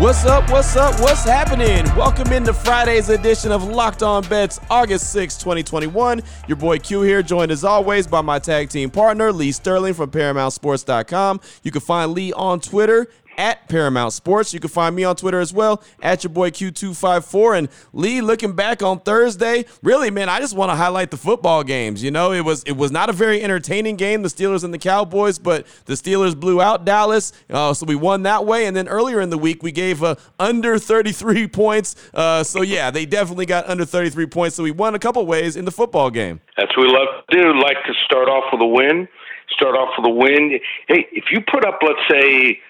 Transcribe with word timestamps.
What's 0.00 0.24
up? 0.24 0.50
What's 0.50 0.76
up? 0.76 0.98
What's 0.98 1.24
happening? 1.24 1.84
Welcome 1.94 2.32
into 2.32 2.54
Friday's 2.54 3.10
edition 3.10 3.52
of 3.52 3.64
Locked 3.64 4.02
On 4.02 4.22
Bets, 4.22 4.58
August 4.70 5.12
6, 5.12 5.36
2021. 5.36 6.22
Your 6.48 6.56
boy 6.56 6.78
Q 6.78 7.02
here, 7.02 7.22
joined 7.22 7.52
as 7.52 7.64
always 7.64 8.06
by 8.06 8.22
my 8.22 8.38
tag 8.38 8.70
team 8.70 8.88
partner, 8.88 9.30
Lee 9.30 9.52
Sterling 9.52 9.92
from 9.92 10.10
ParamountSports.com. 10.10 11.42
You 11.62 11.70
can 11.70 11.82
find 11.82 12.12
Lee 12.12 12.32
on 12.32 12.60
Twitter 12.60 13.08
at 13.40 13.66
Paramount 13.68 14.12
Sports. 14.12 14.52
You 14.52 14.60
can 14.60 14.68
find 14.68 14.94
me 14.94 15.02
on 15.02 15.16
Twitter 15.16 15.40
as 15.40 15.50
well 15.50 15.82
at 16.02 16.22
your 16.22 16.30
boy 16.30 16.50
Q254. 16.50 17.58
And 17.58 17.68
Lee, 17.94 18.20
looking 18.20 18.52
back 18.52 18.82
on 18.82 19.00
Thursday, 19.00 19.64
really, 19.82 20.10
man, 20.10 20.28
I 20.28 20.40
just 20.40 20.54
want 20.54 20.70
to 20.70 20.76
highlight 20.76 21.10
the 21.10 21.16
football 21.16 21.64
games. 21.64 22.04
You 22.04 22.10
know, 22.10 22.32
it 22.32 22.44
was 22.44 22.62
it 22.64 22.76
was 22.76 22.92
not 22.92 23.08
a 23.08 23.14
very 23.14 23.42
entertaining 23.42 23.96
game, 23.96 24.20
the 24.20 24.28
Steelers 24.28 24.62
and 24.62 24.74
the 24.74 24.78
Cowboys, 24.78 25.38
but 25.38 25.66
the 25.86 25.94
Steelers 25.94 26.38
blew 26.38 26.60
out 26.60 26.84
Dallas, 26.84 27.32
uh, 27.48 27.72
so 27.72 27.86
we 27.86 27.94
won 27.94 28.24
that 28.24 28.44
way. 28.44 28.66
And 28.66 28.76
then 28.76 28.86
earlier 28.88 29.22
in 29.22 29.30
the 29.30 29.38
week, 29.38 29.62
we 29.62 29.72
gave 29.72 30.02
uh, 30.02 30.16
under 30.38 30.78
33 30.78 31.48
points. 31.48 31.96
Uh, 32.12 32.44
so 32.44 32.60
yeah, 32.60 32.90
they 32.90 33.06
definitely 33.06 33.46
got 33.46 33.66
under 33.66 33.86
33 33.86 34.26
points. 34.26 34.56
So 34.56 34.62
we 34.62 34.70
won 34.70 34.94
a 34.94 34.98
couple 34.98 35.24
ways 35.24 35.56
in 35.56 35.64
the 35.64 35.72
football 35.72 36.10
game. 36.10 36.40
That's 36.58 36.76
what 36.76 36.88
we 36.88 36.92
love 36.92 37.24
to 37.30 37.36
do. 37.38 37.58
Like 37.58 37.78
to 37.86 37.94
start 38.04 38.28
off 38.28 38.44
with 38.52 38.60
a 38.60 38.66
win. 38.66 39.08
Start 39.48 39.74
off 39.76 39.94
with 39.96 40.06
a 40.06 40.14
win. 40.14 40.60
Hey, 40.88 41.06
if 41.10 41.24
you 41.32 41.40
put 41.40 41.64
up, 41.64 41.80
let's 41.82 42.00
say 42.08 42.60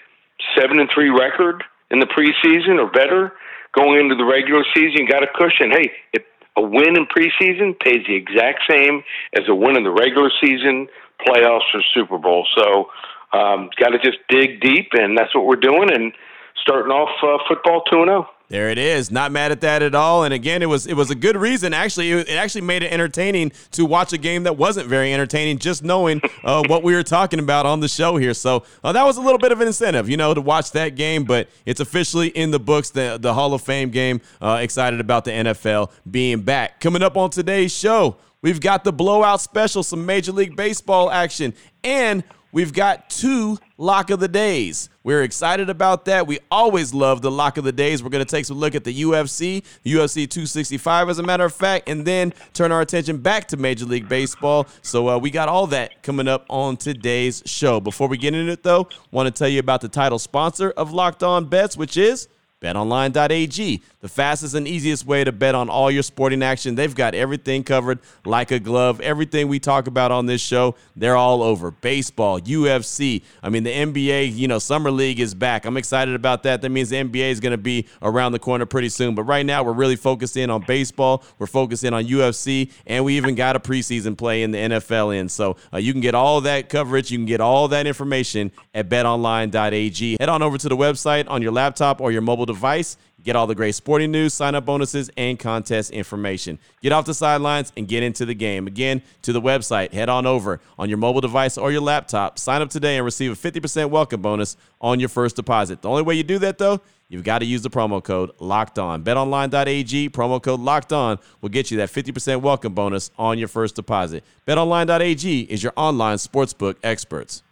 seven 0.56 0.78
and 0.78 0.88
three 0.92 1.10
record 1.10 1.64
in 1.90 2.00
the 2.00 2.06
preseason 2.06 2.78
or 2.78 2.90
better 2.90 3.32
going 3.76 4.00
into 4.00 4.14
the 4.14 4.24
regular 4.24 4.64
season, 4.74 5.02
you 5.02 5.08
got 5.08 5.22
a 5.22 5.28
cushion. 5.34 5.70
Hey, 5.70 5.92
if 6.12 6.22
a 6.56 6.62
win 6.62 6.96
in 6.96 7.06
preseason 7.06 7.78
pays 7.78 8.04
the 8.06 8.14
exact 8.14 8.62
same 8.68 9.02
as 9.36 9.44
a 9.48 9.54
win 9.54 9.76
in 9.76 9.84
the 9.84 9.90
regular 9.90 10.30
season, 10.42 10.88
playoffs, 11.26 11.70
or 11.74 11.82
Super 11.94 12.18
Bowl. 12.18 12.46
So, 12.56 12.90
um, 13.32 13.70
got 13.78 13.90
to 13.90 13.98
just 13.98 14.18
dig 14.28 14.60
deep, 14.60 14.88
and 14.92 15.16
that's 15.16 15.34
what 15.34 15.46
we're 15.46 15.56
doing. 15.56 15.92
And 15.92 16.12
starting 16.60 16.90
off 16.90 17.10
uh, 17.22 17.42
football 17.48 17.82
two 17.90 17.98
and 17.98 18.08
zero. 18.08 18.28
There 18.50 18.68
it 18.68 18.78
is. 18.78 19.12
Not 19.12 19.30
mad 19.30 19.52
at 19.52 19.60
that 19.60 19.80
at 19.80 19.94
all. 19.94 20.24
And 20.24 20.34
again, 20.34 20.60
it 20.60 20.66
was 20.66 20.84
it 20.88 20.94
was 20.94 21.08
a 21.08 21.14
good 21.14 21.36
reason. 21.36 21.72
Actually, 21.72 22.10
it, 22.10 22.28
actually 22.30 22.62
made 22.62 22.82
it 22.82 22.92
entertaining 22.92 23.52
to 23.70 23.86
watch 23.86 24.12
a 24.12 24.18
game 24.18 24.42
that 24.42 24.56
wasn't 24.56 24.88
very 24.88 25.14
entertaining. 25.14 25.58
Just 25.58 25.84
knowing 25.84 26.20
uh, 26.42 26.64
what 26.66 26.82
we 26.82 26.92
were 26.92 27.04
talking 27.04 27.38
about 27.38 27.64
on 27.64 27.78
the 27.78 27.86
show 27.86 28.16
here. 28.16 28.34
So 28.34 28.64
uh, 28.82 28.90
that 28.90 29.04
was 29.04 29.16
a 29.18 29.20
little 29.20 29.38
bit 29.38 29.52
of 29.52 29.60
an 29.60 29.68
incentive, 29.68 30.10
you 30.10 30.16
know, 30.16 30.34
to 30.34 30.40
watch 30.40 30.72
that 30.72 30.96
game. 30.96 31.22
But 31.22 31.48
it's 31.64 31.78
officially 31.78 32.26
in 32.30 32.50
the 32.50 32.58
books. 32.58 32.90
The 32.90 33.18
the 33.20 33.34
Hall 33.34 33.54
of 33.54 33.62
Fame 33.62 33.90
game. 33.90 34.20
Uh, 34.42 34.58
excited 34.60 34.98
about 34.98 35.24
the 35.24 35.30
NFL 35.30 35.92
being 36.10 36.42
back. 36.42 36.80
Coming 36.80 37.04
up 37.04 37.16
on 37.16 37.30
today's 37.30 37.72
show, 37.72 38.16
we've 38.42 38.60
got 38.60 38.84
the 38.84 38.92
blowout 38.92 39.40
special, 39.40 39.82
some 39.82 40.06
Major 40.06 40.32
League 40.32 40.56
Baseball 40.56 41.10
action, 41.10 41.54
and 41.84 42.24
we've 42.52 42.72
got 42.72 43.10
two 43.10 43.58
lock 43.78 44.10
of 44.10 44.20
the 44.20 44.28
days. 44.28 44.88
We're 45.02 45.22
excited 45.22 45.70
about 45.70 46.04
that. 46.04 46.26
We 46.26 46.40
always 46.50 46.92
love 46.92 47.22
the 47.22 47.30
lock 47.30 47.56
of 47.56 47.64
the 47.64 47.72
days. 47.72 48.02
We're 48.02 48.10
going 48.10 48.24
to 48.24 48.30
take 48.30 48.44
some 48.44 48.58
look 48.58 48.74
at 48.74 48.84
the 48.84 49.02
UFC, 49.02 49.62
UFC 49.84 50.28
265, 50.28 51.08
as 51.08 51.18
a 51.18 51.22
matter 51.22 51.44
of 51.44 51.54
fact, 51.54 51.88
and 51.88 52.04
then 52.04 52.34
turn 52.52 52.70
our 52.70 52.82
attention 52.82 53.18
back 53.18 53.48
to 53.48 53.56
Major 53.56 53.86
League 53.86 54.08
Baseball. 54.08 54.66
So 54.82 55.08
uh, 55.08 55.18
we 55.18 55.30
got 55.30 55.48
all 55.48 55.66
that 55.68 56.02
coming 56.02 56.28
up 56.28 56.44
on 56.50 56.76
today's 56.76 57.42
show. 57.46 57.80
Before 57.80 58.08
we 58.08 58.18
get 58.18 58.34
into 58.34 58.52
it, 58.52 58.62
though, 58.62 58.88
want 59.10 59.26
to 59.26 59.30
tell 59.30 59.48
you 59.48 59.60
about 59.60 59.80
the 59.80 59.88
title 59.88 60.18
sponsor 60.18 60.70
of 60.72 60.92
Locked 60.92 61.22
On 61.22 61.46
Bets, 61.46 61.76
which 61.76 61.96
is 61.96 62.28
BetOnline.ag, 62.60 63.82
the 64.00 64.08
fastest 64.08 64.54
and 64.54 64.68
easiest 64.68 65.06
way 65.06 65.24
to 65.24 65.32
bet 65.32 65.54
on 65.54 65.70
all 65.70 65.90
your 65.90 66.02
sporting 66.02 66.42
action. 66.42 66.74
They've 66.74 66.94
got 66.94 67.14
everything 67.14 67.64
covered 67.64 68.00
like 68.26 68.50
a 68.50 68.58
glove. 68.58 69.00
Everything 69.00 69.48
we 69.48 69.58
talk 69.58 69.86
about 69.86 70.12
on 70.12 70.26
this 70.26 70.42
show, 70.42 70.74
they're 70.94 71.16
all 71.16 71.42
over. 71.42 71.70
Baseball, 71.70 72.38
UFC. 72.38 73.22
I 73.42 73.48
mean, 73.48 73.62
the 73.62 73.72
NBA, 73.72 74.36
you 74.36 74.46
know, 74.46 74.58
Summer 74.58 74.90
League 74.90 75.20
is 75.20 75.34
back. 75.34 75.64
I'm 75.64 75.78
excited 75.78 76.14
about 76.14 76.42
that. 76.42 76.60
That 76.60 76.68
means 76.68 76.90
the 76.90 76.96
NBA 76.96 77.30
is 77.30 77.40
going 77.40 77.52
to 77.52 77.58
be 77.58 77.86
around 78.02 78.32
the 78.32 78.38
corner 78.38 78.66
pretty 78.66 78.90
soon. 78.90 79.14
But 79.14 79.22
right 79.22 79.46
now, 79.46 79.62
we're 79.62 79.72
really 79.72 79.96
focused 79.96 80.36
in 80.36 80.50
on 80.50 80.60
baseball. 80.66 81.24
We're 81.38 81.46
focused 81.46 81.82
in 81.84 81.94
on 81.94 82.04
UFC, 82.04 82.70
and 82.86 83.06
we 83.06 83.16
even 83.16 83.34
got 83.36 83.56
a 83.56 83.60
preseason 83.60 84.18
play 84.18 84.42
in 84.42 84.50
the 84.50 84.58
NFL 84.58 85.18
in. 85.18 85.30
So 85.30 85.56
uh, 85.72 85.78
you 85.78 85.92
can 85.92 86.02
get 86.02 86.14
all 86.14 86.42
that 86.42 86.68
coverage. 86.68 87.10
You 87.10 87.16
can 87.16 87.26
get 87.26 87.40
all 87.40 87.68
that 87.68 87.86
information 87.86 88.52
at 88.74 88.90
betonline.ag. 88.90 90.16
Head 90.20 90.28
on 90.28 90.42
over 90.42 90.58
to 90.58 90.68
the 90.68 90.76
website 90.76 91.26
on 91.30 91.40
your 91.40 91.52
laptop 91.52 92.02
or 92.02 92.12
your 92.12 92.20
mobile 92.20 92.49
device. 92.52 92.96
Get 93.22 93.36
all 93.36 93.46
the 93.46 93.54
great 93.54 93.74
sporting 93.74 94.10
news, 94.10 94.32
sign 94.32 94.54
up 94.54 94.64
bonuses, 94.64 95.10
and 95.16 95.38
contest 95.38 95.90
information. 95.90 96.58
Get 96.80 96.92
off 96.92 97.04
the 97.04 97.12
sidelines 97.12 97.70
and 97.76 97.86
get 97.86 98.02
into 98.02 98.24
the 98.24 98.34
game. 98.34 98.66
Again, 98.66 99.02
to 99.22 99.32
the 99.32 99.42
website, 99.42 99.92
head 99.92 100.08
on 100.08 100.26
over 100.26 100.60
on 100.78 100.88
your 100.88 100.98
mobile 100.98 101.20
device 101.20 101.58
or 101.58 101.70
your 101.70 101.82
laptop. 101.82 102.38
Sign 102.38 102.62
up 102.62 102.70
today 102.70 102.96
and 102.96 103.04
receive 103.04 103.32
a 103.32 103.50
50% 103.50 103.90
welcome 103.90 104.22
bonus 104.22 104.56
on 104.80 105.00
your 105.00 105.10
first 105.10 105.36
deposit. 105.36 105.82
The 105.82 105.90
only 105.90 106.02
way 106.02 106.14
you 106.14 106.22
do 106.22 106.38
that, 106.38 106.56
though, 106.56 106.80
you've 107.08 107.24
got 107.24 107.40
to 107.40 107.44
use 107.44 107.60
the 107.60 107.70
promo 107.70 108.02
code 108.02 108.30
locked 108.38 108.78
on. 108.78 109.04
BetOnline.ag, 109.04 110.08
promo 110.10 110.42
code 110.42 110.60
locked 110.60 110.92
on 110.92 111.18
will 111.42 111.50
get 111.50 111.70
you 111.70 111.76
that 111.76 111.90
50% 111.90 112.40
welcome 112.40 112.72
bonus 112.72 113.10
on 113.18 113.38
your 113.38 113.48
first 113.48 113.76
deposit. 113.76 114.24
BetOnline.ag 114.46 115.40
is 115.42 115.62
your 115.62 115.74
online 115.76 116.16
sportsbook 116.16 116.76
experts. 116.82 117.42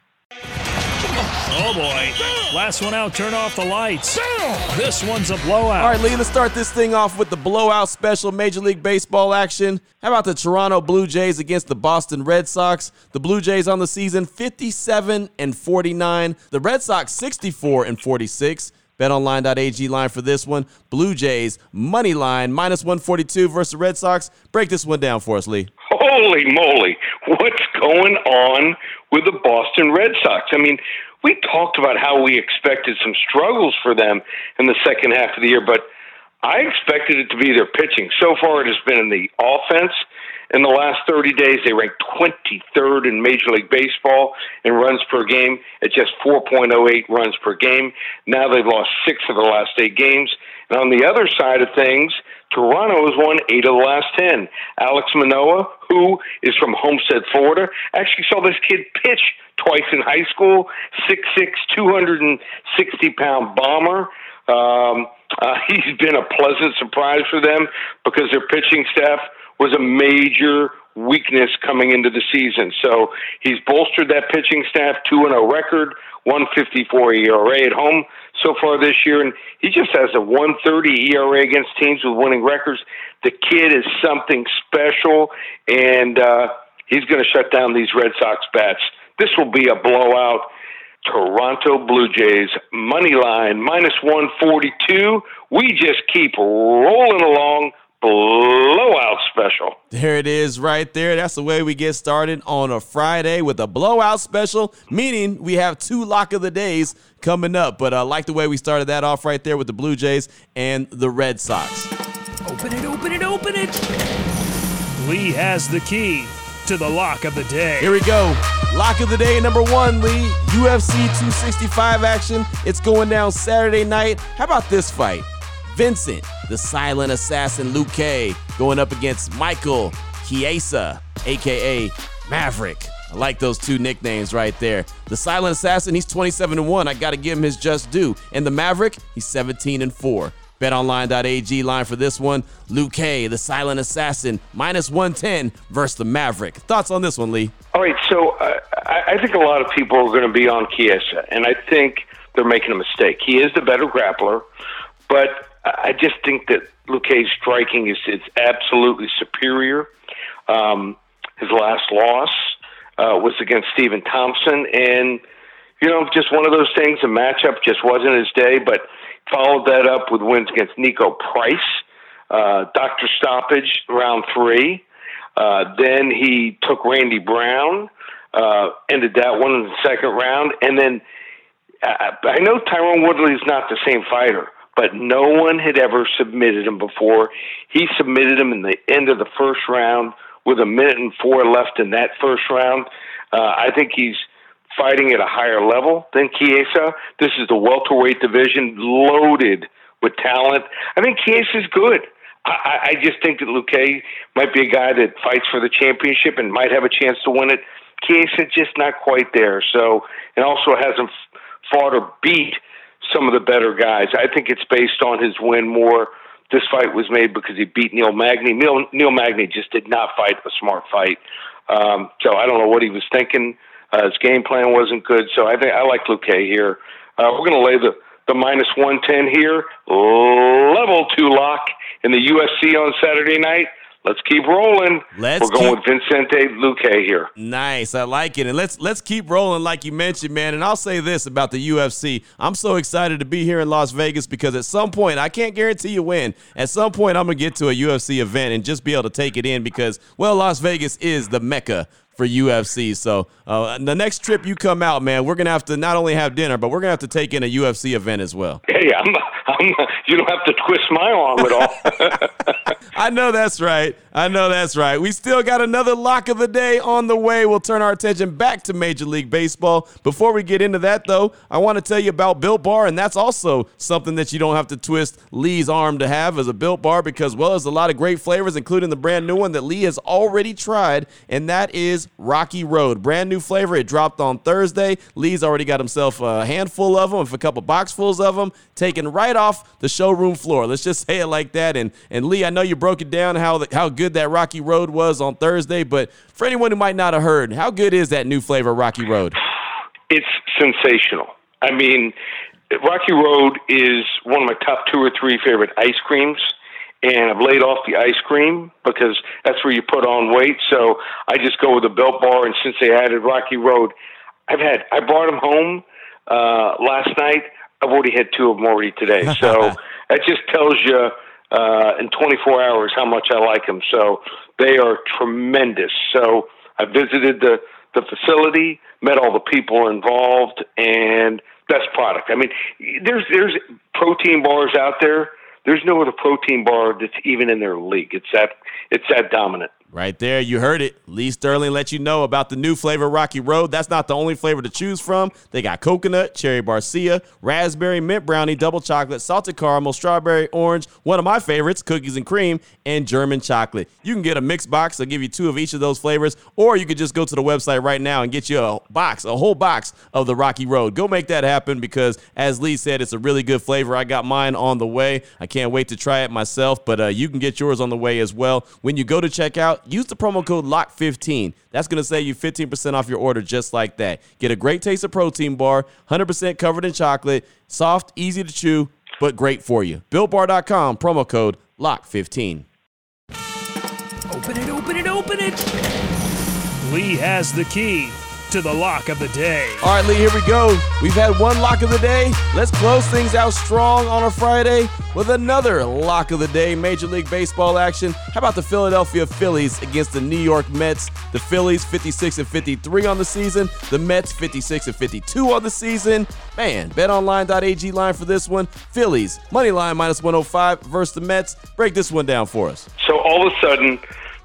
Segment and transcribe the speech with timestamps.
[1.51, 2.57] Oh boy.
[2.57, 4.17] Last one out, turn off the lights.
[4.77, 5.83] This one's a blowout.
[5.85, 9.35] All right, Lee, let's start this thing off with the blowout special Major League Baseball
[9.35, 9.81] action.
[10.03, 12.91] How about the Toronto Blue Jays against the Boston Red Sox?
[13.13, 18.73] The Blue Jays on the season 57 and 49, the Red Sox 64 and 46.
[18.99, 20.67] BetOnline.ag line for this one.
[20.91, 24.31] Blue Jays money line minus 142 versus the Red Sox.
[24.51, 25.69] Break this one down for us, Lee.
[25.91, 26.97] Holy moly.
[27.27, 28.77] What's going on
[29.13, 30.47] with the Boston Red Sox?
[30.53, 30.79] I mean,
[31.23, 34.21] we talked about how we expected some struggles for them
[34.59, 35.81] in the second half of the year, but
[36.43, 38.11] I expected it to be their pitching.
[38.21, 39.93] So far, it has been in the offense.
[40.55, 44.33] In the last 30 days, they ranked 23rd in Major League Baseball
[44.65, 47.93] in runs per game at just 4.08 runs per game.
[48.27, 50.31] Now they've lost six of the last eight games.
[50.71, 52.15] And on the other side of things,
[52.53, 54.49] Toronto has won eight of the last 10.
[54.81, 59.21] Alex Manoah, who is from Homestead, Florida, actually saw this kid pitch
[59.57, 60.67] twice in high school,
[61.09, 61.19] 6'6,
[61.77, 64.09] 260 pound bomber.
[64.49, 65.07] Um,
[65.41, 67.69] uh, he's been a pleasant surprise for them
[68.05, 69.21] because their pitching staff
[69.59, 72.73] was a major weakness coming into the season.
[72.83, 73.09] So
[73.41, 75.95] he's bolstered that pitching staff, 2 0 record,
[76.25, 78.05] 154 ERA at home
[78.43, 82.45] so far this year, and he just has a 130 ERA against teams with winning
[82.45, 82.81] records.
[83.25, 85.31] The kid is something special,
[85.67, 86.49] and uh,
[86.87, 88.81] he's going to shut down these Red Sox bats.
[89.19, 90.51] This will be a blowout.
[91.07, 95.23] Toronto Blue Jays money line minus 142.
[95.51, 99.75] We just keep rolling along blowout special.
[99.91, 101.17] There it is right there.
[101.17, 105.55] That's the way we get started on a Friday with a blowout special, meaning we
[105.55, 107.79] have two lock of the days coming up.
[107.79, 110.29] But I like the way we started that off right there with the Blue Jays
[110.55, 111.87] and the Red Sox.
[112.49, 113.75] Open it, open it, open it.
[115.09, 116.27] Lee has the key
[116.67, 117.81] to the lock of the day.
[117.81, 118.37] Here we go.
[118.75, 120.31] Lock of the day number one, Lee.
[120.49, 122.45] UFC 265 action.
[122.67, 124.21] It's going down Saturday night.
[124.21, 125.23] How about this fight?
[125.79, 129.93] Vincent, the silent assassin Luque, going up against Michael
[130.27, 131.89] Chiesa, aka
[132.29, 132.85] Maverick.
[133.13, 134.85] I like those two nicknames right there.
[135.05, 136.89] The Silent Assassin, he's 27 and 1.
[136.89, 138.17] I got to give him his just due.
[138.33, 140.33] And the Maverick, he's 17 and 4.
[140.61, 142.43] BetOnline.ag line for this one.
[142.69, 146.57] Luque, the Silent Assassin, minus 110 versus the Maverick.
[146.57, 147.53] Thoughts on this one, Lee?
[147.73, 150.49] All right, so uh, I, I think a lot of people are going to be
[150.49, 152.01] on Chiesa, and I think
[152.35, 153.21] they're making a mistake.
[153.25, 154.43] He is the better grappler,
[155.09, 159.89] but I just think that Luque's striking is it's absolutely superior.
[160.49, 160.97] Um,
[161.39, 162.31] his last loss
[162.99, 165.21] uh, was against Stephen Thompson, and
[165.81, 166.99] you know, just one of those things.
[167.01, 168.81] The matchup just wasn't his day, but
[169.31, 171.69] followed that up with wins against Niko Price,
[172.31, 174.85] uh, Doctor Stoppage round three.
[175.37, 177.89] Uh, then he took Randy Brown,
[178.35, 181.01] uh, ended that one in the second round, and then
[181.83, 186.07] uh, I know Tyron Woodley is not the same fighter, but no one had ever
[186.17, 187.31] submitted him before.
[187.69, 190.13] He submitted him in the end of the first round
[190.47, 192.87] with a minute and four left in that first round.
[193.33, 194.15] Uh, I think he's
[194.79, 196.95] fighting at a higher level than Chiesa.
[197.19, 199.67] This is the welterweight division loaded
[200.01, 200.63] with talent.
[200.97, 202.07] I think Chiesa's good.
[202.47, 204.03] I, I just think that Luque
[204.37, 207.33] might be a guy that fights for the championship and might have a chance to
[207.33, 207.59] win it.
[208.07, 209.61] Chiesa just not quite there.
[209.75, 211.11] So, and also hasn't
[211.69, 212.55] fought or beat
[213.15, 214.09] some of the better guys.
[214.15, 216.09] I think it's based on his win more
[216.51, 218.55] this fight was made because he beat Neil Magny.
[218.55, 221.19] Neil, Neil Magny just did not fight a smart fight.
[221.69, 223.57] Um, so I don't know what he was thinking.
[223.93, 225.29] Uh, his game plan wasn't good.
[225.37, 226.79] So I think I like Luque here.
[227.19, 227.93] Uh, we're going to lay the
[228.29, 229.65] the minus one ten here.
[229.89, 231.69] Level two lock
[232.05, 233.69] in the UFC on Saturday night.
[234.09, 235.03] Let's keep rolling.
[235.19, 237.29] Let's We're going keep- with Vincente Luque here.
[237.37, 240.55] Nice, I like it, and let's let's keep rolling like you mentioned, man.
[240.55, 243.91] And I'll say this about the UFC: I'm so excited to be here in Las
[243.91, 246.35] Vegas because at some point, I can't guarantee you win.
[246.57, 249.11] At some point, I'm gonna get to a UFC event and just be able to
[249.11, 251.87] take it in because, well, Las Vegas is the mecca
[252.19, 252.95] for UFC.
[252.97, 256.15] So uh, the next trip you come out, man, we're gonna have to not only
[256.15, 258.61] have dinner, but we're gonna have to take in a UFC event as well.
[258.69, 259.15] Hey, I'm,
[259.47, 259.67] I'm,
[260.07, 262.59] you don't have to twist my arm at all.
[262.97, 263.97] I know that's right.
[264.13, 265.01] I know that's right.
[265.01, 267.47] We still got another lock of the day on the way.
[267.47, 269.89] We'll turn our attention back to Major League Baseball.
[270.03, 272.99] Before we get into that, though, I want to tell you about Built Bar, and
[272.99, 276.53] that's also something that you don't have to twist Lee's arm to have as a
[276.53, 279.53] Built Bar because, well, there's a lot of great flavors, including the brand new one
[279.53, 283.03] that Lee has already tried, and that is Rocky Road.
[283.03, 283.77] Brand new flavor.
[283.77, 284.99] It dropped on Thursday.
[285.15, 289.37] Lee's already got himself a handful of them, a couple boxfuls of them, taken right
[289.37, 290.67] off the showroom floor.
[290.67, 291.77] Let's just say it like that.
[291.77, 294.61] And and Lee, I know you broke it down how the, how good that Rocky
[294.61, 298.09] Road was on Thursday, but for anyone who might not have heard, how good is
[298.09, 299.35] that new flavor Rocky Road?
[300.11, 300.27] it's
[300.59, 301.27] sensational.
[301.63, 302.13] I mean,
[302.71, 306.39] Rocky Road is one of my top two or three favorite ice creams,
[307.03, 310.57] and I've laid off the ice cream because that's where you put on weight.
[310.71, 310.97] So
[311.29, 313.93] I just go with the Built Bar, and since they added Rocky Road,
[314.49, 315.85] I've had I brought them home
[316.27, 317.45] uh, last night.
[317.81, 319.23] I've already had two of them already today.
[319.41, 319.73] So
[320.11, 321.11] that just tells you
[321.53, 323.81] uh, in 24 hours how much I like them.
[323.91, 324.23] So
[324.59, 325.93] they are tremendous.
[326.13, 326.49] So
[326.79, 327.59] I visited the
[327.95, 332.31] the facility, met all the people involved, and best product.
[332.31, 332.51] I mean,
[333.05, 333.55] there's there's
[333.95, 335.31] protein bars out there.
[335.69, 338.15] There's no other protein bar that's even in their league.
[338.15, 338.53] It's that
[338.91, 339.71] it's that dominant.
[339.91, 340.97] Right there, you heard it.
[341.07, 343.71] Lee Sterling let you know about the new flavor Rocky Road.
[343.71, 345.33] That's not the only flavor to choose from.
[345.51, 351.19] They got coconut, cherry barcia, raspberry, mint brownie, double chocolate, salted caramel, strawberry, orange, one
[351.19, 353.89] of my favorites, cookies and cream, and German chocolate.
[354.03, 354.99] You can get a mixed box.
[354.99, 357.35] They'll give you two of each of those flavors, or you could just go to
[357.35, 360.67] the website right now and get you a box, a whole box of the Rocky
[360.67, 360.97] Road.
[360.97, 363.97] Go make that happen because, as Lee said, it's a really good flavor.
[363.97, 365.23] I got mine on the way.
[365.41, 367.97] I can't wait to try it myself, but uh, you can get yours on the
[367.97, 368.67] way as well.
[368.83, 371.55] When you go to checkout, use the promo code LOCK15.
[371.71, 374.21] That's going to save you 15% off your order just like that.
[374.39, 378.89] Get a great taste of protein bar, 100% covered in chocolate, soft, easy to chew,
[379.21, 380.03] but great for you.
[380.11, 382.65] BuiltBar.com, promo code LOCK15.
[384.33, 386.93] Open it, open it, open it.
[386.93, 388.11] Lee has the key
[388.51, 389.69] to the lock of the day.
[389.83, 390.69] All right, Lee, here we go.
[391.03, 392.33] We've had one lock of the day.
[392.55, 396.75] Let's close things out strong on a Friday with another lock of the day.
[396.75, 398.13] Major League Baseball action.
[398.13, 401.11] How about the Philadelphia Phillies against the New York Mets?
[401.33, 403.69] The Phillies 56 and 53 on the season.
[403.91, 406.27] The Mets 56 and 52 on the season.
[406.57, 408.67] Man, betonline.ag line for this one.
[408.67, 411.57] Phillies money line minus 105 versus the Mets.
[411.77, 412.89] Break this one down for us.
[413.07, 413.99] So all of a sudden,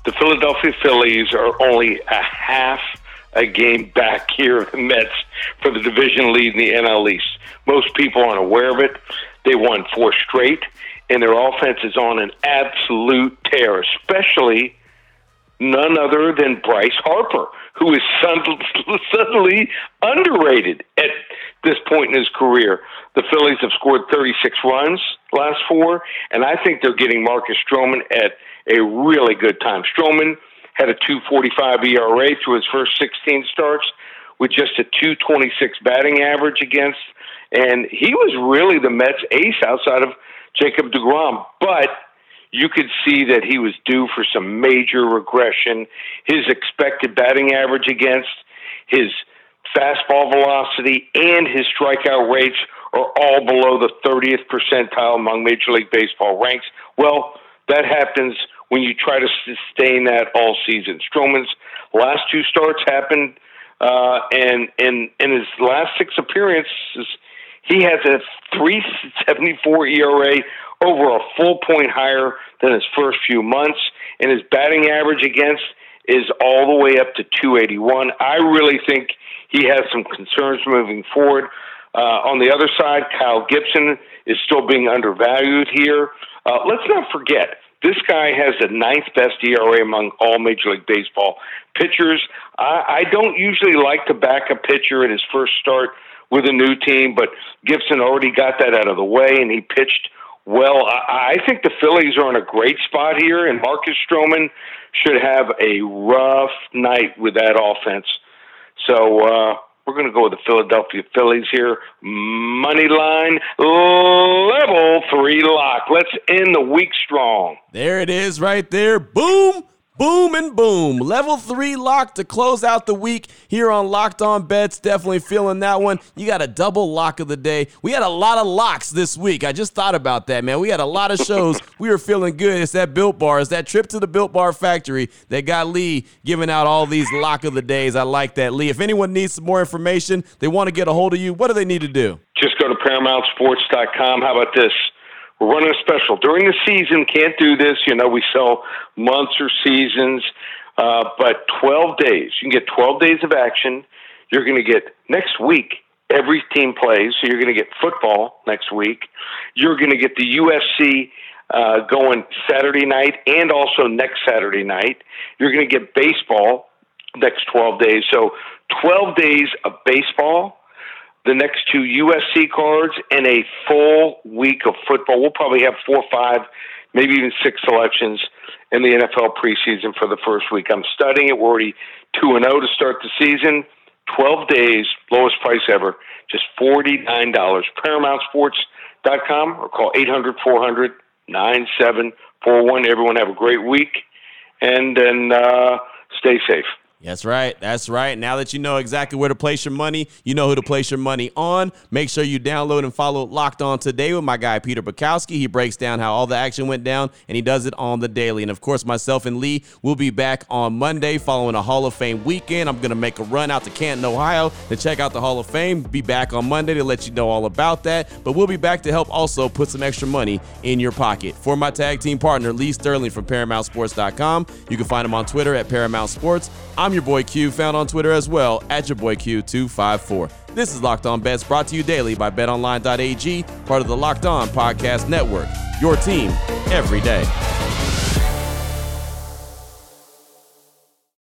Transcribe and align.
the 0.05 0.11
Philadelphia 0.11 0.73
Phillies 0.81 1.33
are 1.33 1.61
only 1.61 1.99
a 2.01 2.21
half 2.21 2.81
a 3.35 3.45
game 3.45 3.91
back 3.95 4.29
here 4.35 4.59
in 4.59 4.69
the 4.71 4.77
Mets 4.77 5.13
for 5.61 5.71
the 5.71 5.79
division 5.79 6.33
lead 6.33 6.53
in 6.53 6.59
the 6.59 6.71
NL 6.71 7.11
East. 7.11 7.27
Most 7.67 7.93
people 7.95 8.23
aren't 8.23 8.39
aware 8.39 8.71
of 8.71 8.79
it. 8.79 8.91
They 9.45 9.55
won 9.55 9.85
four 9.93 10.13
straight, 10.27 10.63
and 11.09 11.21
their 11.21 11.33
offense 11.33 11.79
is 11.83 11.97
on 11.97 12.19
an 12.19 12.31
absolute 12.43 13.37
tear, 13.45 13.81
especially 13.81 14.75
none 15.59 15.97
other 15.97 16.33
than 16.33 16.61
Bryce 16.63 16.95
Harper, 17.03 17.45
who 17.75 17.93
is 17.93 18.01
suddenly 19.13 19.69
underrated 20.01 20.83
at 20.97 21.11
this 21.63 21.75
point 21.87 22.13
in 22.13 22.19
his 22.19 22.29
career. 22.35 22.81
The 23.15 23.23
Phillies 23.31 23.57
have 23.61 23.71
scored 23.79 24.01
36 24.11 24.57
runs 24.63 24.99
last 25.31 25.59
four, 25.67 26.03
and 26.31 26.43
I 26.43 26.61
think 26.63 26.81
they're 26.81 26.95
getting 26.95 27.23
Marcus 27.23 27.55
Stroman 27.69 28.01
at 28.11 28.33
a 28.67 28.81
really 28.81 29.35
good 29.35 29.59
time. 29.61 29.83
Stroman 29.97 30.35
had 30.73 30.89
a 30.89 30.95
2.45 30.95 31.85
ERA 31.85 32.29
through 32.43 32.55
his 32.55 32.65
first 32.71 32.99
16 32.99 33.45
starts 33.51 33.85
with 34.39 34.51
just 34.51 34.79
a 34.79 34.83
2.26 34.83 35.49
batting 35.83 36.21
average 36.21 36.61
against, 36.61 36.99
and 37.51 37.87
he 37.89 38.13
was 38.13 38.33
really 38.51 38.79
the 38.79 38.89
Mets' 38.89 39.23
ace 39.31 39.61
outside 39.65 40.03
of 40.03 40.09
Jacob 40.59 40.91
DeGrom. 40.91 41.45
But 41.59 41.89
you 42.51 42.69
could 42.69 42.87
see 43.05 43.25
that 43.25 43.43
he 43.43 43.57
was 43.57 43.73
due 43.85 44.07
for 44.15 44.25
some 44.33 44.61
major 44.61 45.05
regression. 45.05 45.87
His 46.25 46.45
expected 46.47 47.15
batting 47.15 47.53
average 47.53 47.87
against 47.87 48.29
his 48.87 49.11
fastball 49.75 50.31
velocity 50.31 51.09
and 51.15 51.47
his 51.47 51.65
strikeout 51.73 52.31
rates 52.31 52.57
are 52.93 53.11
all 53.17 53.45
below 53.45 53.79
the 53.79 53.91
30th 54.05 54.45
percentile 54.51 55.15
among 55.15 55.43
Major 55.43 55.71
League 55.71 55.89
Baseball 55.91 56.39
ranks. 56.41 56.65
Well, 56.97 57.33
that 57.69 57.85
happens 57.85 58.35
when 58.73 58.81
you 58.81 58.95
try 58.95 59.19
to 59.19 59.27
sustain 59.45 60.05
that 60.05 60.29
all 60.33 60.57
season. 60.65 60.97
Stroman's 61.05 61.49
last 61.93 62.21
two 62.31 62.41
starts 62.49 62.81
happened, 62.87 63.37
uh, 63.79 64.21
and 64.31 64.69
and 64.79 65.11
in 65.19 65.31
his 65.31 65.45
last 65.59 65.91
six 65.99 66.15
appearances, 66.17 67.05
he 67.69 67.83
has 67.83 67.99
a 68.03 68.17
3.74 68.57 69.99
ERA, 69.99 70.37
over 70.83 71.15
a 71.15 71.19
full 71.37 71.59
point 71.59 71.91
higher 71.91 72.33
than 72.63 72.73
his 72.73 72.83
first 72.97 73.19
few 73.27 73.43
months, 73.43 73.77
and 74.19 74.31
his 74.31 74.41
batting 74.49 74.89
average 74.89 75.23
against 75.23 75.61
is 76.07 76.25
all 76.41 76.65
the 76.65 76.83
way 76.83 76.97
up 76.97 77.13
to 77.13 77.23
281. 77.43 78.09
I 78.19 78.37
really 78.37 78.79
think 78.89 79.09
he 79.49 79.67
has 79.67 79.81
some 79.91 80.03
concerns 80.03 80.61
moving 80.65 81.03
forward. 81.13 81.45
Uh, 81.93 82.25
on 82.25 82.39
the 82.39 82.49
other 82.49 82.67
side, 82.75 83.03
Kyle 83.19 83.45
Gibson 83.47 83.99
is 84.25 84.37
still 84.45 84.65
being 84.65 84.89
undervalued 84.89 85.69
here. 85.71 86.09
Uh, 86.43 86.65
let's 86.65 86.83
not 86.89 87.05
forget, 87.11 87.62
this 87.83 87.97
guy 88.07 88.31
has 88.31 88.55
the 88.59 88.67
ninth 88.67 89.05
best 89.15 89.35
ERA 89.43 89.81
among 89.81 90.11
all 90.19 90.39
Major 90.39 90.71
League 90.71 90.85
Baseball 90.87 91.37
pitchers. 91.75 92.21
I, 92.57 93.03
I 93.03 93.03
don't 93.11 93.37
usually 93.37 93.73
like 93.73 94.05
to 94.07 94.13
back 94.13 94.49
a 94.49 94.55
pitcher 94.55 95.03
in 95.03 95.11
his 95.11 95.23
first 95.31 95.53
start 95.59 95.89
with 96.31 96.45
a 96.45 96.51
new 96.51 96.75
team, 96.75 97.13
but 97.15 97.29
Gibson 97.65 97.99
already 97.99 98.31
got 98.31 98.59
that 98.59 98.73
out 98.73 98.87
of 98.87 98.95
the 98.95 99.03
way, 99.03 99.37
and 99.39 99.51
he 99.51 99.61
pitched 99.61 100.09
well. 100.45 100.85
I, 100.85 101.35
I 101.35 101.45
think 101.45 101.61
the 101.63 101.71
Phillies 101.79 102.17
are 102.17 102.29
in 102.29 102.35
a 102.35 102.45
great 102.45 102.77
spot 102.87 103.21
here, 103.21 103.45
and 103.47 103.61
Marcus 103.61 103.95
Stroman 104.09 104.49
should 104.93 105.21
have 105.21 105.51
a 105.61 105.81
rough 105.81 106.51
night 106.73 107.17
with 107.19 107.35
that 107.35 107.59
offense. 107.61 108.05
So 108.87 109.19
uh, 109.19 109.55
we're 109.85 109.93
going 109.93 110.05
to 110.05 110.11
go 110.11 110.23
with 110.23 110.31
the 110.31 110.37
Philadelphia 110.45 111.03
Phillies 111.13 111.45
here. 111.51 111.77
Money 112.01 112.87
line, 112.87 113.39
level 113.59 115.01
three 115.09 115.41
lock. 115.43 115.83
Let's 115.91 116.11
end 116.29 116.55
the 116.55 116.61
week 116.61 116.89
strong. 117.05 117.57
There 117.71 117.99
it 117.99 118.09
is 118.09 118.39
right 118.39 118.69
there. 118.69 118.99
Boom. 118.99 119.63
Boom 119.95 120.33
and 120.33 120.55
boom. 120.55 120.97
Level 120.97 121.37
three 121.37 121.75
lock 121.75 122.15
to 122.15 122.23
close 122.23 122.63
out 122.63 122.87
the 122.87 122.95
week 122.95 123.27
here 123.47 123.69
on 123.69 123.89
Locked 123.89 124.23
On 124.23 124.47
Bets. 124.47 124.79
Definitely 124.79 125.19
feeling 125.19 125.59
that 125.59 125.81
one. 125.81 125.99
You 126.15 126.25
got 126.25 126.41
a 126.41 126.47
double 126.47 126.91
lock 126.91 127.19
of 127.19 127.27
the 127.27 127.37
day. 127.37 127.67
We 127.83 127.91
had 127.91 128.01
a 128.01 128.09
lot 128.09 128.39
of 128.39 128.47
locks 128.47 128.89
this 128.89 129.15
week. 129.15 129.43
I 129.43 129.51
just 129.51 129.75
thought 129.75 129.93
about 129.93 130.25
that, 130.27 130.43
man. 130.43 130.59
We 130.59 130.69
had 130.69 130.79
a 130.79 130.85
lot 130.85 131.11
of 131.11 131.19
shows. 131.19 131.59
we 131.79 131.89
were 131.89 131.99
feeling 131.99 132.37
good. 132.37 132.59
It's 132.59 132.71
that 132.71 132.95
Built 132.95 133.19
Bar. 133.19 133.39
It's 133.39 133.51
that 133.51 133.67
trip 133.67 133.85
to 133.87 133.99
the 133.99 134.07
Built 134.07 134.33
Bar 134.33 134.51
factory 134.51 135.11
that 135.29 135.45
got 135.45 135.67
Lee 135.67 136.07
giving 136.25 136.49
out 136.49 136.65
all 136.65 136.87
these 136.87 137.11
lock 137.13 137.43
of 137.43 137.53
the 137.53 137.61
days. 137.61 137.95
I 137.95 138.01
like 138.01 138.33
that, 138.35 138.53
Lee. 138.53 138.69
If 138.69 138.79
anyone 138.79 139.13
needs 139.13 139.33
some 139.33 139.45
more 139.45 139.59
information, 139.59 140.23
they 140.39 140.47
want 140.47 140.69
to 140.69 140.71
get 140.71 140.87
a 140.87 140.93
hold 140.93 141.13
of 141.13 141.19
you, 141.19 141.35
what 141.35 141.49
do 141.49 141.53
they 141.53 141.65
need 141.65 141.81
to 141.81 141.87
do? 141.87 142.19
Just 142.41 142.57
go 142.57 142.67
to 142.67 142.73
ParamountSports.com. 142.73 144.21
How 144.21 144.41
about 144.41 144.55
this? 144.55 144.71
We're 145.43 145.55
running 145.55 145.71
a 145.71 145.79
special 145.81 146.15
during 146.15 146.45
the 146.45 146.53
season. 146.65 147.03
Can't 147.03 147.35
do 147.37 147.57
this, 147.57 147.77
you 147.85 147.95
know. 147.95 148.07
We 148.07 148.23
sell 148.31 148.63
months 148.95 149.33
or 149.41 149.51
seasons, 149.65 150.23
uh, 150.77 151.03
but 151.17 151.45
12 151.59 151.97
days. 151.97 152.31
You 152.41 152.49
can 152.49 152.61
get 152.61 152.63
12 152.73 153.01
days 153.01 153.19
of 153.23 153.33
action. 153.33 153.83
You're 154.31 154.45
going 154.45 154.63
to 154.63 154.63
get 154.63 154.95
next 155.09 155.41
week. 155.41 155.75
Every 156.09 156.43
team 156.55 156.73
plays, 156.81 157.11
so 157.19 157.27
you're 157.27 157.41
going 157.41 157.53
to 157.53 157.59
get 157.59 157.67
football 157.81 158.41
next 158.47 158.71
week. 158.71 158.99
You're 159.53 159.75
going 159.75 159.89
to 159.89 159.97
get 159.97 160.15
the 160.15 160.23
UFC 160.23 161.09
uh, 161.53 161.87
going 161.91 162.23
Saturday 162.49 162.85
night 162.85 163.15
and 163.27 163.51
also 163.51 163.87
next 163.87 164.21
Saturday 164.25 164.63
night. 164.63 165.03
You're 165.39 165.51
going 165.51 165.67
to 165.67 165.79
get 165.79 165.93
baseball 165.93 166.67
next 167.17 167.47
12 167.51 167.81
days. 167.81 168.03
So 168.13 168.31
12 168.81 169.15
days 169.17 169.49
of 169.65 169.73
baseball 169.85 170.62
the 171.25 171.33
next 171.33 171.61
two 171.71 171.79
UFC 171.79 172.49
cards, 172.49 172.93
and 173.11 173.25
a 173.25 173.45
full 173.67 174.19
week 174.25 174.65
of 174.67 174.75
football. 174.87 175.21
We'll 175.21 175.31
probably 175.31 175.63
have 175.63 175.75
four, 175.85 176.03
five, 176.11 176.41
maybe 176.93 177.13
even 177.13 177.31
six 177.43 177.61
selections 177.63 178.19
in 178.71 178.81
the 178.81 178.89
NFL 178.89 179.35
preseason 179.35 179.95
for 179.97 180.07
the 180.07 180.17
first 180.25 180.51
week. 180.51 180.67
I'm 180.71 180.83
studying 180.93 181.29
it. 181.29 181.37
We're 181.37 181.49
already 181.49 181.75
2 182.21 182.35
and 182.35 182.43
0 182.43 182.59
to 182.59 182.67
start 182.75 182.97
the 183.01 183.09
season. 183.19 183.63
12 184.17 184.47
days, 184.49 184.85
lowest 185.11 185.39
price 185.41 185.61
ever, 185.71 185.95
just 186.29 186.43
$49. 186.59 187.05
ParamountSports.com 187.85 189.59
or 189.59 189.69
call 189.69 189.91
800 189.95 190.35
400 190.43 190.91
9741. 191.29 192.89
Everyone 192.89 193.15
have 193.15 193.29
a 193.29 193.33
great 193.33 193.63
week 193.63 194.03
and 194.61 194.95
then 194.95 195.31
uh, 195.31 195.77
stay 196.19 196.39
safe. 196.49 196.65
That's 197.03 197.25
right. 197.25 197.59
That's 197.59 197.89
right. 197.89 198.17
Now 198.17 198.37
that 198.37 198.53
you 198.53 198.59
know 198.59 198.77
exactly 198.77 199.19
where 199.19 199.27
to 199.27 199.35
place 199.35 199.65
your 199.65 199.73
money, 199.73 200.07
you 200.23 200.33
know 200.33 200.47
who 200.47 200.55
to 200.55 200.61
place 200.61 200.89
your 200.89 200.99
money 200.99 201.31
on. 201.35 201.73
Make 201.91 202.09
sure 202.09 202.23
you 202.23 202.39
download 202.39 202.85
and 202.85 202.95
follow 202.95 203.25
Locked 203.25 203.61
On 203.61 203.77
Today 203.77 204.13
with 204.13 204.23
my 204.23 204.37
guy 204.37 204.59
Peter 204.59 204.81
Bukowski. 204.81 205.31
He 205.31 205.47
breaks 205.47 205.75
down 205.75 205.99
how 205.99 206.13
all 206.13 206.27
the 206.27 206.37
action 206.37 206.67
went 206.67 206.85
down, 206.85 207.11
and 207.27 207.35
he 207.35 207.41
does 207.41 207.65
it 207.65 207.73
on 207.77 207.99
the 207.99 208.07
daily. 208.07 208.41
And 208.41 208.49
of 208.49 208.61
course, 208.61 208.85
myself 208.85 209.25
and 209.25 209.39
Lee 209.39 209.65
will 209.81 209.97
be 209.97 210.11
back 210.11 210.45
on 210.49 210.77
Monday 210.77 211.17
following 211.17 211.55
a 211.55 211.61
Hall 211.61 211.85
of 211.85 211.93
Fame 211.93 212.23
weekend. 212.23 212.69
I'm 212.69 212.77
going 212.77 212.89
to 212.89 212.95
make 212.95 213.19
a 213.19 213.23
run 213.23 213.51
out 213.51 213.65
to 213.65 213.69
Canton, 213.69 214.05
Ohio 214.05 214.53
to 214.69 214.77
check 214.77 215.01
out 215.01 215.11
the 215.11 215.19
Hall 215.19 215.39
of 215.39 215.45
Fame. 215.45 215.81
Be 215.81 216.01
back 216.01 216.31
on 216.31 216.47
Monday 216.47 216.73
to 216.73 216.85
let 216.85 217.05
you 217.05 217.13
know 217.13 217.27
all 217.27 217.45
about 217.45 217.83
that. 217.83 218.09
But 218.23 218.31
we'll 218.31 218.47
be 218.47 218.55
back 218.55 218.81
to 218.83 218.91
help 218.91 219.13
also 219.13 219.49
put 219.49 219.67
some 219.67 219.83
extra 219.83 220.07
money 220.07 220.39
in 220.63 220.79
your 220.79 220.93
pocket. 220.93 221.35
For 221.35 221.57
my 221.57 221.69
tag 221.69 221.99
team 221.99 222.17
partner, 222.17 222.53
Lee 222.53 222.71
Sterling 222.71 223.11
from 223.11 223.25
ParamountSports.com, 223.25 224.47
you 224.69 224.77
can 224.77 224.85
find 224.85 225.03
him 225.03 225.13
on 225.13 225.25
Twitter 225.25 225.53
at 225.53 225.67
Paramount 225.67 226.09
Sports. 226.09 226.49
Your 226.93 227.01
boy 227.01 227.23
Q, 227.23 227.49
found 227.49 227.75
on 227.75 227.87
Twitter 227.87 228.11
as 228.11 228.29
well 228.29 228.63
at 228.69 228.87
your 228.87 228.95
boy 228.95 229.15
Q254. 229.15 230.31
This 230.53 230.75
is 230.75 230.83
Locked 230.83 231.07
On 231.07 231.19
Bets, 231.19 231.43
brought 231.43 231.67
to 231.69 231.75
you 231.75 231.81
daily 231.81 232.13
by 232.13 232.29
BetOnline.ag, 232.29 233.43
part 233.65 233.81
of 233.81 233.87
the 233.87 233.97
Locked 233.97 234.27
On 234.27 234.47
Podcast 234.49 235.09
Network. 235.09 235.47
Your 235.81 235.95
team 235.95 236.29
every 236.67 237.01
day. 237.01 237.23